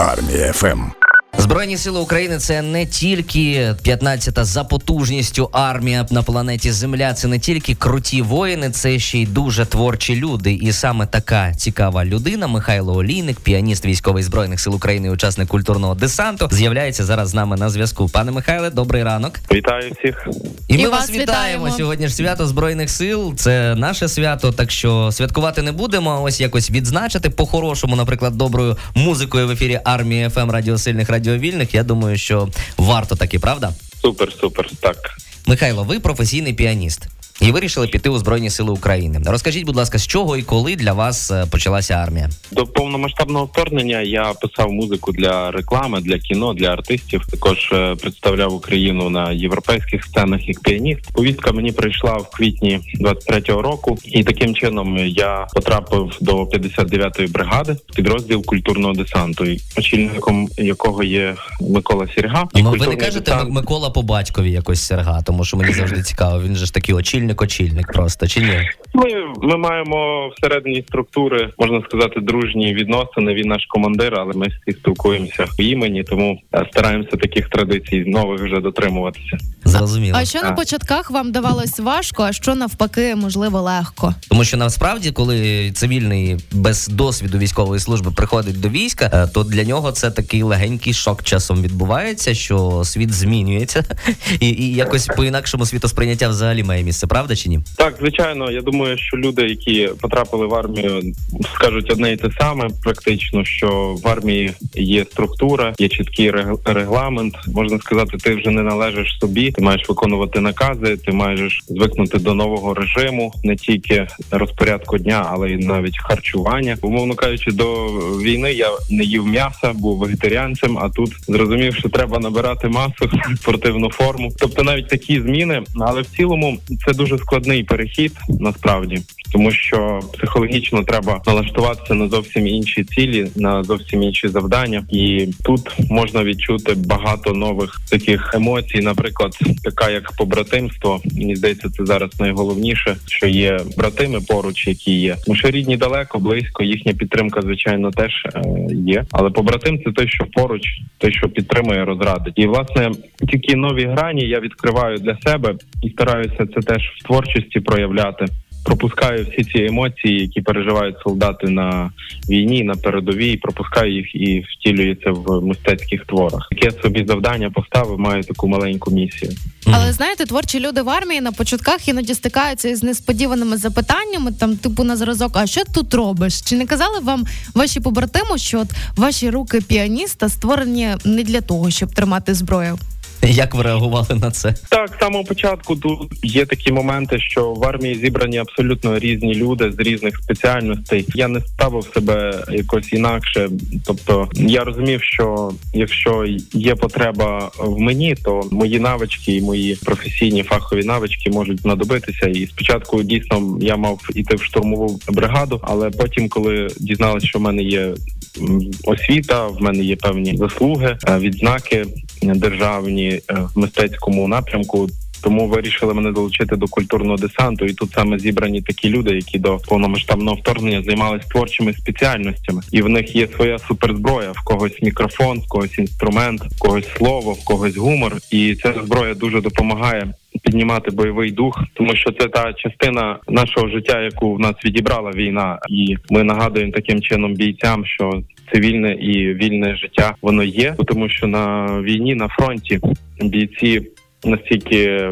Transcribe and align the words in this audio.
Армія 0.00 0.52
ФМ. 0.52 0.80
Збройні 1.50 1.76
сили 1.76 2.00
України 2.00 2.38
це 2.38 2.62
не 2.62 2.86
тільки 2.86 3.74
15-та 3.84 4.44
за 4.44 4.64
потужністю 4.64 5.48
армія 5.52 6.06
на 6.10 6.22
планеті 6.22 6.72
Земля. 6.72 7.14
Це 7.14 7.28
не 7.28 7.38
тільки 7.38 7.74
круті 7.74 8.22
воїни, 8.22 8.70
це 8.70 8.98
ще 8.98 9.18
й 9.18 9.26
дуже 9.26 9.66
творчі 9.66 10.16
люди. 10.16 10.52
І 10.52 10.72
саме 10.72 11.06
така 11.06 11.54
цікава 11.54 12.04
людина, 12.04 12.46
Михайло 12.46 12.96
Олійник, 12.96 13.40
піаніст 13.40 13.86
військовий 13.86 14.22
збройних 14.22 14.60
сил 14.60 14.74
України, 14.74 15.10
учасник 15.10 15.48
культурного 15.48 15.94
десанту, 15.94 16.48
з'являється 16.52 17.04
зараз 17.04 17.28
з 17.28 17.34
нами 17.34 17.56
на 17.56 17.70
зв'язку. 17.70 18.08
Пане 18.08 18.32
Михайле, 18.32 18.70
добрий 18.70 19.02
ранок. 19.02 19.38
Вітаю 19.52 19.92
всіх. 19.98 20.28
І 20.68 20.74
ми 20.74 20.80
І 20.80 20.86
вас 20.86 21.00
вас 21.00 21.10
вітаємо. 21.10 21.22
вітаємо. 21.22 21.70
Сьогодні 21.70 22.08
ж 22.08 22.14
свято 22.14 22.46
Збройних 22.46 22.90
сил. 22.90 23.34
Це 23.36 23.74
наше 23.74 24.08
свято, 24.08 24.52
так 24.52 24.70
що 24.70 25.12
святкувати 25.12 25.62
не 25.62 25.72
будемо. 25.72 26.10
а 26.10 26.20
Ось 26.20 26.40
якось 26.40 26.70
відзначити 26.70 27.30
по-хорошому, 27.30 27.96
наприклад, 27.96 28.36
доброю 28.36 28.76
музикою 28.94 29.46
в 29.46 29.50
ефірі 29.50 29.80
армії 29.84 30.28
ФМ 30.28 30.50
Радіо 30.50 30.73
сильних 30.73 31.10
Радіовільних. 31.40 31.74
Я 31.74 31.82
думаю, 31.82 32.18
що 32.18 32.48
варто 32.76 33.16
таки, 33.16 33.38
правда? 33.38 33.72
Супер, 34.02 34.32
супер. 34.40 34.70
Так. 34.80 34.96
Михайло, 35.46 35.82
ви 35.84 36.00
професійний 36.00 36.52
піаніст. 36.52 37.08
І 37.40 37.50
вирішили 37.52 37.86
піти 37.88 38.08
у 38.10 38.18
Збройні 38.18 38.50
Сили 38.50 38.70
України. 38.72 39.20
Розкажіть, 39.26 39.64
будь 39.66 39.76
ласка, 39.76 39.98
з 39.98 40.06
чого 40.06 40.36
і 40.36 40.42
коли 40.42 40.76
для 40.76 40.92
вас 40.92 41.30
е, 41.30 41.46
почалася 41.50 41.94
армія? 41.94 42.28
До 42.52 42.66
повномасштабного 42.66 43.44
вторгнення 43.44 44.00
я 44.00 44.32
писав 44.32 44.72
музику 44.72 45.12
для 45.12 45.50
реклами, 45.50 46.00
для 46.00 46.18
кіно, 46.18 46.54
для 46.54 46.66
артистів. 46.68 47.26
Також 47.30 47.70
е, 47.72 47.94
представляв 48.00 48.54
Україну 48.54 49.10
на 49.10 49.32
європейських 49.32 50.04
сценах 50.04 50.48
як 50.48 50.60
піаніст. 50.60 51.12
Повістка 51.12 51.52
мені 51.52 51.72
прийшла 51.72 52.12
в 52.12 52.30
квітні 52.30 52.80
23-го 53.00 53.62
року, 53.62 53.98
і 54.04 54.24
таким 54.24 54.54
чином 54.54 54.96
я 54.98 55.46
потрапив 55.54 56.16
до 56.20 56.42
59-ї 56.44 57.30
бригади, 57.32 57.76
підрозділ 57.96 58.44
культурного 58.44 58.94
десанту, 58.94 59.44
очільником 59.78 60.48
якого 60.58 61.02
є 61.02 61.34
Микола 61.60 62.06
Сірга. 62.14 62.48
І 62.54 62.62
Ну, 62.62 62.70
ви 62.70 62.86
не 62.86 62.96
кажете 62.96 63.30
десант- 63.32 63.50
Микола 63.50 63.90
по 63.90 64.02
батькові 64.02 64.52
якось 64.52 64.80
серга, 64.82 65.22
тому 65.30 65.44
що 65.44 65.56
мені 65.56 65.72
завжди 65.72 66.02
цікаво. 66.02 66.42
Він 66.42 66.56
же 66.56 66.66
ж 66.66 66.74
такий 66.74 66.94
очільник-очільник 66.94 67.92
просто 67.92 68.26
чи 68.26 68.40
ні? 68.40 68.68
Ми, 68.94 69.04
ми 69.42 69.56
маємо 69.56 70.28
всередині 70.36 70.82
структури, 70.88 71.50
можна 71.58 71.82
сказати, 71.82 72.20
дружні 72.20 72.74
відносини. 72.74 73.34
Він 73.34 73.48
наш 73.48 73.66
командир, 73.66 74.14
але 74.18 74.32
ми 74.34 74.46
всі 74.46 74.78
спілкуємося 74.78 75.44
в 75.44 75.60
імені, 75.60 76.02
тому 76.02 76.40
е, 76.54 76.66
стараємося 76.70 77.16
таких 77.16 77.48
традицій 77.48 78.04
нових 78.06 78.40
вже 78.40 78.60
дотримуватися. 78.60 79.38
Зрозуміло. 79.70 80.18
А 80.20 80.24
що 80.24 80.42
на 80.42 80.52
початках 80.52 81.10
вам 81.10 81.32
давалось 81.32 81.78
важко, 81.78 82.22
а 82.22 82.32
що 82.32 82.54
навпаки, 82.54 83.14
можливо, 83.16 83.60
легко? 83.60 84.14
Тому 84.28 84.44
що 84.44 84.56
насправді, 84.56 85.10
коли 85.10 85.70
цивільний 85.72 86.36
без 86.52 86.88
досвіду 86.88 87.38
військової 87.38 87.80
служби 87.80 88.10
приходить 88.10 88.60
до 88.60 88.68
війська, 88.68 89.10
е, 89.12 89.26
то 89.34 89.44
для 89.44 89.64
нього 89.64 89.92
це 89.92 90.10
такий 90.10 90.42
легенький 90.42 90.92
шок 90.92 91.22
часом 91.22 91.62
відбувається, 91.62 92.34
що 92.34 92.82
світ 92.84 93.12
змінюється, 93.12 93.84
і, 94.40 94.48
і 94.48 94.74
якось 94.74 95.06
по 95.06 95.24
інакшому 95.24 95.66
світосприйняття 95.66 96.28
взагалі 96.28 96.62
має 96.62 96.82
місце, 96.82 97.06
правда 97.06 97.36
чи 97.36 97.48
ні? 97.48 97.60
Так, 97.76 97.94
звичайно, 98.00 98.50
я 98.50 98.62
думаю, 98.62 98.98
що 98.98 99.16
люди, 99.16 99.42
які 99.42 99.90
потрапили 100.00 100.46
в 100.46 100.54
армію, 100.54 101.14
скажуть 101.54 101.90
одне 101.90 102.12
і 102.12 102.16
те 102.16 102.28
саме, 102.38 102.68
практично, 102.82 103.44
що 103.44 103.96
в 104.04 104.08
армії 104.08 104.52
є 104.74 105.04
структура, 105.04 105.74
є 105.78 105.88
чіткий 105.88 106.30
регламент. 106.64 107.34
Можна 107.46 107.78
сказати, 107.78 108.16
ти 108.16 108.34
вже 108.34 108.50
не 108.50 108.62
належиш 108.62 109.18
собі, 109.20 109.52
ти 109.60 109.66
маєш 109.66 109.88
виконувати 109.88 110.40
накази, 110.40 110.96
ти 110.96 111.12
маєш 111.12 111.62
звикнути 111.68 112.18
до 112.18 112.34
нового 112.34 112.74
режиму, 112.74 113.32
не 113.44 113.56
тільки 113.56 114.06
розпорядку 114.30 114.98
дня, 114.98 115.26
але 115.30 115.50
й 115.50 115.56
навіть 115.56 115.98
харчування. 115.98 116.76
Умовно 116.82 117.14
кажучи, 117.14 117.52
до 117.52 117.86
війни 118.22 118.52
я 118.52 118.68
не 118.90 119.04
їв 119.04 119.26
м'яса, 119.26 119.72
був 119.72 119.98
вегетаріанцем, 119.98 120.78
а 120.78 120.88
тут 120.88 121.10
зрозумів, 121.28 121.76
що 121.76 121.88
треба 121.88 122.18
набирати 122.18 122.68
масу, 122.68 123.10
спортивну 123.36 123.90
форму. 123.90 124.32
Тобто 124.38 124.62
навіть 124.62 124.88
такі 124.88 125.20
зміни, 125.20 125.62
але 125.80 126.00
в 126.00 126.06
цілому 126.06 126.58
це 126.86 126.92
дуже 126.92 127.18
складний 127.18 127.64
перехід 127.64 128.12
насправді, 128.28 129.02
тому 129.32 129.50
що 129.50 130.00
психологічно 130.12 130.82
треба 130.82 131.22
налаштуватися 131.26 131.94
на 131.94 132.08
зовсім 132.08 132.46
інші 132.46 132.84
цілі, 132.84 133.26
на 133.36 133.64
зовсім 133.64 134.02
інші 134.02 134.28
завдання, 134.28 134.84
і 134.90 135.28
тут 135.44 135.90
можна 135.90 136.24
відчути 136.24 136.74
багато 136.76 137.32
нових 137.32 137.80
таких 137.90 138.34
емоцій, 138.34 138.80
наприклад, 138.80 139.32
така 139.64 139.90
як 139.90 140.12
побратимство. 140.16 141.00
Мені 141.16 141.36
здається, 141.36 141.70
це 141.70 141.84
зараз 141.86 142.20
найголовніше, 142.20 142.96
що 143.06 143.26
є 143.26 143.60
братими 143.76 144.20
поруч, 144.28 144.66
які 144.66 145.00
є. 145.00 145.16
Тому 145.26 145.36
що 145.36 145.50
рідні 145.50 145.76
далеко, 145.76 146.18
близько, 146.18 146.62
їхня 146.62 146.92
підтримка, 146.92 147.42
звичайно, 147.42 147.90
теж 147.90 148.12
е, 148.34 148.42
є. 148.70 149.04
Але 149.12 149.30
побратим 149.30 149.82
це 149.84 149.92
той, 149.92 150.08
що 150.08 150.24
поруч, 150.24 150.62
той, 150.98 151.12
що 151.12 151.28
підтримує, 151.28 151.84
розрадить. 151.84 152.34
І 152.36 152.46
власне 152.46 152.90
тільки 153.30 153.56
нові 153.56 153.84
грані 153.84 154.28
я 154.28 154.40
відкриваю 154.40 154.98
для 154.98 155.18
себе 155.26 155.54
і 155.82 155.90
стараюся 155.90 156.46
це 156.54 156.60
теж 156.60 156.82
в 156.82 157.06
творчості 157.06 157.60
проявляти. 157.60 158.26
Пропускаю 158.64 159.26
всі 159.30 159.44
ці 159.44 159.64
емоції, 159.64 160.20
які 160.20 160.40
переживають 160.40 160.96
солдати 161.02 161.48
на 161.48 161.90
війні, 162.28 162.64
на 162.64 162.74
передовій, 162.74 163.36
пропускаю 163.36 163.96
їх 163.96 164.14
і 164.14 164.44
втілюю 164.48 164.96
це 165.04 165.10
в 165.10 165.42
мистецьких 165.44 166.06
творах. 166.06 166.48
Яке 166.50 166.82
собі 166.82 167.04
завдання 167.08 167.50
поставив, 167.50 167.98
маю 167.98 168.22
таку 168.22 168.48
маленьку 168.48 168.90
місію. 168.90 169.32
Але 169.66 169.92
знаєте, 169.92 170.24
творчі 170.24 170.60
люди 170.60 170.82
в 170.82 170.90
армії 170.90 171.20
на 171.20 171.32
початках 171.32 171.88
іноді 171.88 172.14
стикаються 172.14 172.68
із 172.68 172.82
несподіваними 172.82 173.56
запитаннями, 173.56 174.32
там 174.32 174.56
типу 174.56 174.84
на 174.84 174.96
зразок, 174.96 175.32
а 175.34 175.46
що 175.46 175.62
тут 175.74 175.94
робиш? 175.94 176.40
Чи 176.40 176.56
не 176.56 176.66
казали 176.66 177.00
вам 177.02 177.24
ваші 177.54 177.80
побратими, 177.80 178.38
що 178.38 178.60
от 178.60 178.68
ваші 178.96 179.30
руки 179.30 179.60
піаніста 179.60 180.28
створені 180.28 180.88
не 181.04 181.22
для 181.22 181.40
того, 181.40 181.70
щоб 181.70 181.94
тримати 181.94 182.34
зброю? 182.34 182.78
Як 183.28 183.54
ви 183.54 183.62
реагували 183.62 184.14
на 184.14 184.30
це? 184.30 184.54
Так, 184.68 184.94
з 184.96 185.00
самого 185.00 185.24
початку 185.24 185.76
тут 185.76 186.12
є 186.22 186.46
такі 186.46 186.72
моменти, 186.72 187.18
що 187.18 187.52
в 187.52 187.64
армії 187.64 187.94
зібрані 187.94 188.38
абсолютно 188.38 188.98
різні 188.98 189.34
люди 189.34 189.72
з 189.72 189.78
різних 189.78 190.16
спеціальностей. 190.16 191.06
Я 191.14 191.28
не 191.28 191.40
ставив 191.40 191.90
себе 191.94 192.44
якось 192.50 192.92
інакше. 192.92 193.48
Тобто 193.86 194.28
я 194.34 194.64
розумів, 194.64 195.02
що 195.02 195.52
якщо 195.74 196.24
є 196.52 196.74
потреба 196.74 197.50
в 197.58 197.78
мені, 197.78 198.14
то 198.14 198.48
мої 198.50 198.80
навички 198.80 199.36
і 199.36 199.42
мої 199.42 199.74
професійні 199.74 200.42
фахові 200.42 200.84
навички 200.84 201.30
можуть 201.30 201.60
знадобитися. 201.60 202.26
І 202.26 202.46
спочатку 202.46 203.02
дійсно 203.02 203.58
я 203.60 203.76
мав 203.76 204.00
іти 204.14 204.36
в 204.36 204.42
штурмову 204.42 205.00
бригаду, 205.08 205.60
але 205.62 205.90
потім, 205.90 206.28
коли 206.28 206.68
дізналися, 206.80 207.26
що 207.26 207.38
в 207.38 207.42
мене 207.42 207.62
є 207.62 207.94
освіта, 208.84 209.46
в 209.46 209.62
мене 209.62 209.84
є 209.84 209.96
певні 209.96 210.36
заслуги, 210.36 210.98
е, 211.08 211.18
відзнаки 211.18 211.86
державні 212.22 213.08
е, 213.08 213.22
в 213.54 213.58
мистецькому 213.58 214.28
напрямку. 214.28 214.88
Тому 215.22 215.48
вирішили 215.48 215.94
мене 215.94 216.12
долучити 216.12 216.56
до 216.56 216.66
культурного 216.66 217.16
десанту, 217.16 217.64
і 217.64 217.74
тут 217.74 217.92
саме 217.92 218.18
зібрані 218.18 218.62
такі 218.62 218.88
люди, 218.88 219.14
які 219.14 219.38
до 219.38 219.56
повномасштабного 219.56 220.36
вторгнення 220.36 220.82
займалися 220.82 221.28
творчими 221.28 221.72
спеціальностями, 221.72 222.62
і 222.72 222.82
в 222.82 222.88
них 222.88 223.16
є 223.16 223.28
своя 223.28 223.58
суперзброя. 223.58 224.32
В 224.32 224.44
когось 224.44 224.82
мікрофон, 224.82 225.38
в 225.38 225.48
когось 225.48 225.78
інструмент, 225.78 226.42
в 226.42 226.58
когось 226.58 226.88
слово, 226.96 227.32
в 227.32 227.44
когось 227.44 227.76
гумор. 227.76 228.16
І 228.30 228.54
ця 228.54 228.74
зброя 228.84 229.14
дуже 229.14 229.40
допомагає 229.40 230.14
піднімати 230.42 230.90
бойовий 230.90 231.30
дух, 231.30 231.64
тому 231.74 231.96
що 231.96 232.12
це 232.12 232.28
та 232.28 232.52
частина 232.52 233.18
нашого 233.28 233.68
життя, 233.68 234.00
яку 234.00 234.34
в 234.34 234.40
нас 234.40 234.54
відібрала 234.64 235.10
війна, 235.10 235.58
і 235.68 235.96
ми 236.10 236.24
нагадуємо 236.24 236.72
таким 236.72 237.02
чином 237.02 237.34
бійцям, 237.34 237.84
що 237.86 238.22
цивільне 238.52 238.92
і 238.92 239.34
вільне 239.34 239.76
життя 239.76 240.14
воно 240.22 240.42
є, 240.42 240.74
тому 240.86 241.08
що 241.08 241.26
на 241.26 241.66
війні 241.82 242.14
на 242.14 242.28
фронті 242.28 242.80
бійці 243.20 243.82
настільки 244.24 245.10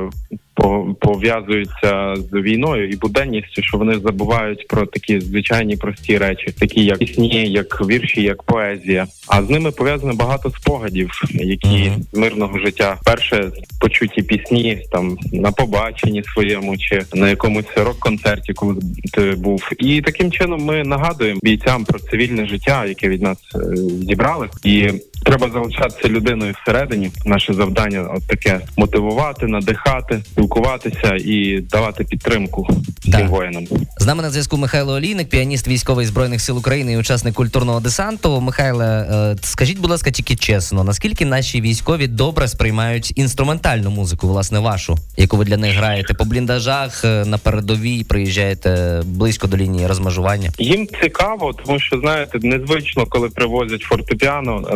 по- 0.59 0.97
пов'язуються 1.01 2.15
з 2.17 2.33
війною 2.33 2.89
і 2.89 2.97
буденністю, 2.97 3.63
що 3.63 3.79
вони 3.79 3.99
забувають 3.99 4.69
про 4.69 4.87
такі 4.87 5.21
звичайні 5.21 5.77
прості 5.77 6.19
речі, 6.19 6.47
такі 6.59 6.85
як 6.85 6.99
пісні, 6.99 7.51
як 7.51 7.89
вірші, 7.89 8.23
як 8.23 8.43
поезія. 8.43 9.07
А 9.29 9.43
з 9.43 9.51
ними 9.51 9.71
пов'язано 9.71 10.15
багато 10.15 10.51
спогадів, 10.51 11.11
які 11.31 11.93
з 12.13 12.19
мирного 12.19 12.59
життя. 12.59 12.97
Перше 13.05 13.51
почуті 13.81 14.23
пісні 14.23 14.79
там 14.93 15.19
на 15.33 15.53
побаченні 15.53 16.23
своєму 16.23 16.77
чи 16.77 17.03
на 17.15 17.31
якомусь 17.31 17.77
рок-концерті, 17.77 18.53
коли 18.53 18.75
ти 19.13 19.21
був. 19.23 19.71
І 19.79 20.01
таким 20.01 20.33
чином 20.33 20.65
ми 20.65 20.85
нагадуємо 20.85 21.41
бійцям 21.43 21.85
про 21.85 21.99
цивільне 21.99 22.47
життя, 22.47 22.85
яке 22.87 23.09
від 23.09 23.23
нас 23.23 23.39
е, 23.55 23.77
зібрали, 23.77 24.49
і 24.65 24.91
Треба 25.29 25.51
залишатися 25.51 26.09
людиною 26.09 26.55
всередині. 26.63 27.11
Наше 27.25 27.55
завдання 27.55 28.11
от 28.17 28.27
таке 28.27 28.61
мотивувати, 28.77 29.47
надихати, 29.47 30.21
спілкуватися 30.33 31.17
і 31.25 31.61
давати 31.61 32.05
підтримку 32.05 32.69
Да. 33.07 33.19
цим 33.19 33.29
воїнам. 33.29 33.65
З 33.99 34.07
нами 34.07 34.23
на 34.23 34.31
зв'язку 34.31 34.57
Михайло 34.57 34.93
Олійник, 34.93 35.29
піаніст 35.29 35.69
військовий 35.69 36.07
збройних 36.07 36.41
сил 36.41 36.59
України 36.59 36.93
і 36.93 36.97
учасник 36.97 37.35
культурного 37.35 37.81
десанту. 37.81 38.41
Михайле, 38.41 38.87
е, 38.87 39.37
скажіть, 39.43 39.81
будь 39.81 39.91
ласка, 39.91 40.11
тільки 40.11 40.37
чесно, 40.37 40.85
наскільки 40.85 41.25
наші 41.25 41.61
військові 41.61 42.07
добре 42.07 42.49
сприймають 42.49 43.19
інструментальну 43.19 43.91
музику, 43.91 44.29
власне, 44.29 44.59
вашу, 44.59 44.97
яку 45.17 45.37
ви 45.37 45.45
для 45.45 45.57
них 45.57 45.77
граєте 45.77 46.15
по 46.15 46.25
бліндажах 46.25 47.05
е, 47.05 47.25
на 47.25 47.39
передовій, 47.39 48.05
приїжджаєте 48.05 49.03
близько 49.05 49.47
до 49.47 49.57
лінії 49.57 49.87
розмежування? 49.87 50.51
Їм 50.59 50.89
цікаво, 51.03 51.53
тому 51.65 51.81
що 51.81 52.01
знаєте, 52.01 52.39
незвично, 52.43 53.07
коли 53.07 53.29
привозять 53.29 53.83
фортепіано, 53.83 54.69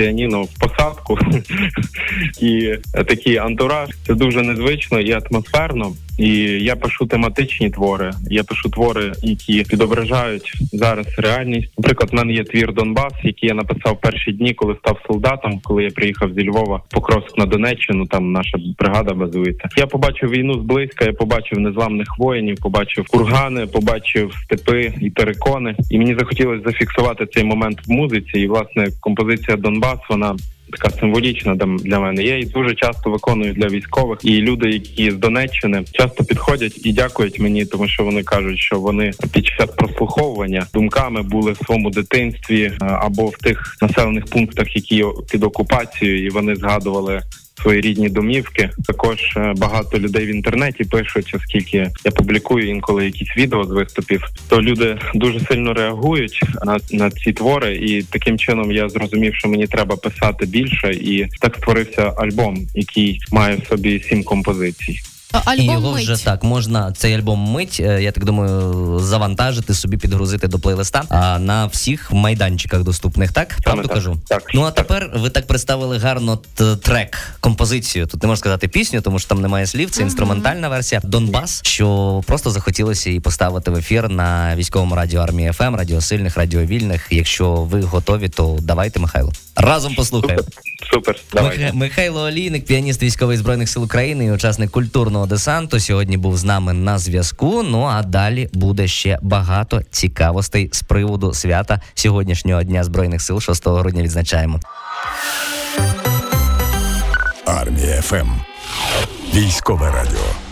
електропіаніно 0.00 0.42
в 0.42 0.58
посадку 0.58 1.18
і 2.40 2.78
такий 2.92 3.36
антураж. 3.36 3.88
Це 4.06 4.14
дуже 4.14 4.42
незвично 4.42 5.00
і 5.00 5.12
атмосферно. 5.12 5.92
І 6.20 6.30
я 6.64 6.76
пишу 6.76 7.06
тематичні 7.06 7.70
твори. 7.70 8.10
Я 8.30 8.44
пишу 8.44 8.70
твори, 8.70 9.12
які 9.22 9.62
відображають 9.72 10.52
зараз 10.72 11.06
реальність. 11.18 11.72
Наприклад, 11.78 12.10
в 12.12 12.14
мене 12.14 12.32
є 12.32 12.44
твір 12.44 12.74
Донбас, 12.74 13.12
який 13.22 13.48
я 13.48 13.54
написав 13.54 14.00
перші 14.00 14.32
дні, 14.32 14.54
коли 14.54 14.74
став 14.74 14.98
солдатом, 15.06 15.60
коли 15.64 15.84
я 15.84 15.90
приїхав 15.90 16.34
зі 16.34 16.48
Львова 16.48 16.82
Покровськ 16.90 17.38
на 17.38 17.46
Донеччину. 17.46 18.06
Там 18.06 18.32
наша 18.32 18.58
бригада 18.78 19.14
базується. 19.14 19.68
Я 19.76 19.86
побачив 19.86 20.30
війну 20.30 20.54
зблизька. 20.54 21.04
Я 21.04 21.12
побачив 21.12 21.58
незламних 21.58 22.18
воїнів, 22.18 22.56
побачив 22.62 23.06
кургани, 23.08 23.66
побачив 23.66 24.34
степи 24.44 24.92
і 25.00 25.10
перекони. 25.10 25.74
І 25.90 25.98
мені 25.98 26.14
захотілося 26.14 26.62
зафіксувати 26.66 27.26
цей 27.26 27.44
момент 27.44 27.78
в 27.86 27.90
музиці. 27.90 28.40
І 28.40 28.46
власне 28.46 28.88
композиція 29.00 29.56
Донбас 29.56 29.98
вона. 30.10 30.36
Така 30.72 30.90
символічна 30.90 31.54
для- 31.54 32.00
мене. 32.00 32.22
Я 32.22 32.34
її 32.34 32.46
дуже 32.46 32.74
часто 32.74 33.10
виконую 33.10 33.52
для 33.52 33.66
військових, 33.68 34.18
і 34.22 34.40
люди, 34.40 34.70
які 34.70 35.10
з 35.10 35.14
Донеччини, 35.14 35.82
часто 35.92 36.24
підходять 36.24 36.86
і 36.86 36.92
дякують 36.92 37.40
мені, 37.40 37.64
тому 37.66 37.88
що 37.88 38.04
вони 38.04 38.22
кажуть, 38.22 38.58
що 38.58 38.80
вони 38.80 39.10
під 39.32 39.46
час 39.46 39.70
прослуховування 39.76 40.66
думками 40.74 41.22
були 41.22 41.52
в 41.52 41.56
своєму 41.56 41.90
дитинстві 41.90 42.62
е, 42.62 42.76
або 42.80 43.26
в 43.26 43.38
тих 43.38 43.76
населених 43.82 44.24
пунктах, 44.26 44.76
які 44.76 45.04
під 45.30 45.44
окупацією, 45.44 46.26
і 46.26 46.28
вони 46.30 46.56
згадували. 46.56 47.20
Свої 47.62 47.80
рідні 47.80 48.08
домівки. 48.08 48.70
Також 48.86 49.36
е, 49.36 49.54
багато 49.56 49.98
людей 49.98 50.26
в 50.26 50.34
інтернеті 50.34 50.84
пишуть, 50.84 51.32
оскільки 51.34 51.90
я 52.04 52.10
публікую 52.10 52.68
інколи 52.68 53.04
якісь 53.04 53.36
відео 53.36 53.64
з 53.64 53.70
виступів, 53.70 54.24
то 54.48 54.62
люди 54.62 54.98
дуже 55.14 55.40
сильно 55.40 55.72
реагують 55.72 56.42
на, 56.64 56.78
на 56.90 57.10
ці 57.10 57.32
твори, 57.32 57.76
і 57.76 58.02
таким 58.02 58.38
чином 58.38 58.72
я 58.72 58.88
зрозумів, 58.88 59.34
що 59.34 59.48
мені 59.48 59.66
треба 59.66 59.96
писати 59.96 60.46
більше, 60.46 60.90
і 60.90 61.26
так 61.40 61.56
створився 61.56 62.12
альбом, 62.16 62.66
який 62.74 63.20
має 63.32 63.56
в 63.56 63.66
собі 63.66 64.00
сім 64.00 64.22
композицій. 64.24 65.00
А, 65.32 65.54
І 65.54 65.60
Альбом 65.60 65.74
його 65.74 65.92
мить. 65.92 66.02
вже 66.08 66.24
так 66.24 66.42
можна 66.44 66.92
цей 66.92 67.14
альбом 67.14 67.38
мить. 67.40 67.76
е, 67.80 68.02
Я 68.02 68.12
так 68.12 68.24
думаю, 68.24 68.98
завантажити 68.98 69.74
собі, 69.74 69.96
підгрузити 69.96 70.48
до 70.48 70.58
плейлиста 70.58 71.02
а 71.08 71.38
на 71.38 71.66
всіх 71.66 72.12
майданчиках 72.12 72.82
доступних. 72.82 73.32
Так 73.32 73.56
правду 73.64 73.82
так. 73.82 73.92
кажу. 73.94 74.16
Так. 74.28 74.42
Ну 74.54 74.62
а 74.62 74.70
тепер 74.70 75.10
ви 75.16 75.30
так 75.30 75.46
представили 75.46 75.98
гарно 75.98 76.38
трек, 76.82 77.18
композицію. 77.40 78.06
Тут 78.06 78.22
не 78.22 78.26
можна 78.26 78.40
сказати 78.40 78.68
пісню, 78.68 79.00
тому 79.00 79.18
що 79.18 79.28
там 79.28 79.40
немає 79.40 79.66
слів. 79.66 79.90
Це 79.90 80.02
інструментальна 80.02 80.68
версія 80.68 81.00
Донбас, 81.04 81.60
що 81.64 82.20
просто 82.26 82.50
захотілося 82.50 83.10
її 83.10 83.20
поставити 83.20 83.70
в 83.70 83.76
ефір 83.76 84.08
на 84.08 84.56
військовому 84.56 84.94
радіо 84.94 85.20
армії 85.20 85.52
ФМ, 85.52 85.74
радіо 85.74 86.00
сильних, 86.00 86.36
радіо 86.36 86.60
вільних. 86.60 87.06
Якщо 87.10 87.50
ви 87.54 87.80
готові, 87.82 88.28
то 88.28 88.58
давайте, 88.60 89.00
Михайло. 89.00 89.32
Разом 89.56 89.94
послухаємо. 89.94 90.42
Супер, 90.92 91.16
давайте. 91.32 91.62
Миха- 91.64 91.74
Михайло 91.74 92.22
Олійник, 92.22 92.64
піаніст 92.64 93.02
військових 93.02 93.38
збройних 93.38 93.68
сил 93.68 93.84
України 93.84 94.24
і 94.24 94.30
учасник 94.32 94.70
культурного 94.70 95.19
десанту, 95.26 95.80
сьогодні 95.80 96.16
був 96.16 96.36
з 96.36 96.44
нами 96.44 96.72
на 96.72 96.98
зв'язку. 96.98 97.62
Ну 97.62 97.82
а 97.82 98.02
далі 98.02 98.48
буде 98.52 98.88
ще 98.88 99.18
багато 99.22 99.82
цікавостей 99.90 100.68
з 100.72 100.82
приводу 100.82 101.34
свята 101.34 101.80
сьогоднішнього 101.94 102.62
дня 102.62 102.84
збройних 102.84 103.22
сил 103.22 103.40
6 103.40 103.68
грудня. 103.68 104.02
Відзначаємо. 104.02 104.60
Армія 107.46 108.02
ФМ. 108.02 108.28
Військове 109.34 109.90
радіо. 109.90 110.49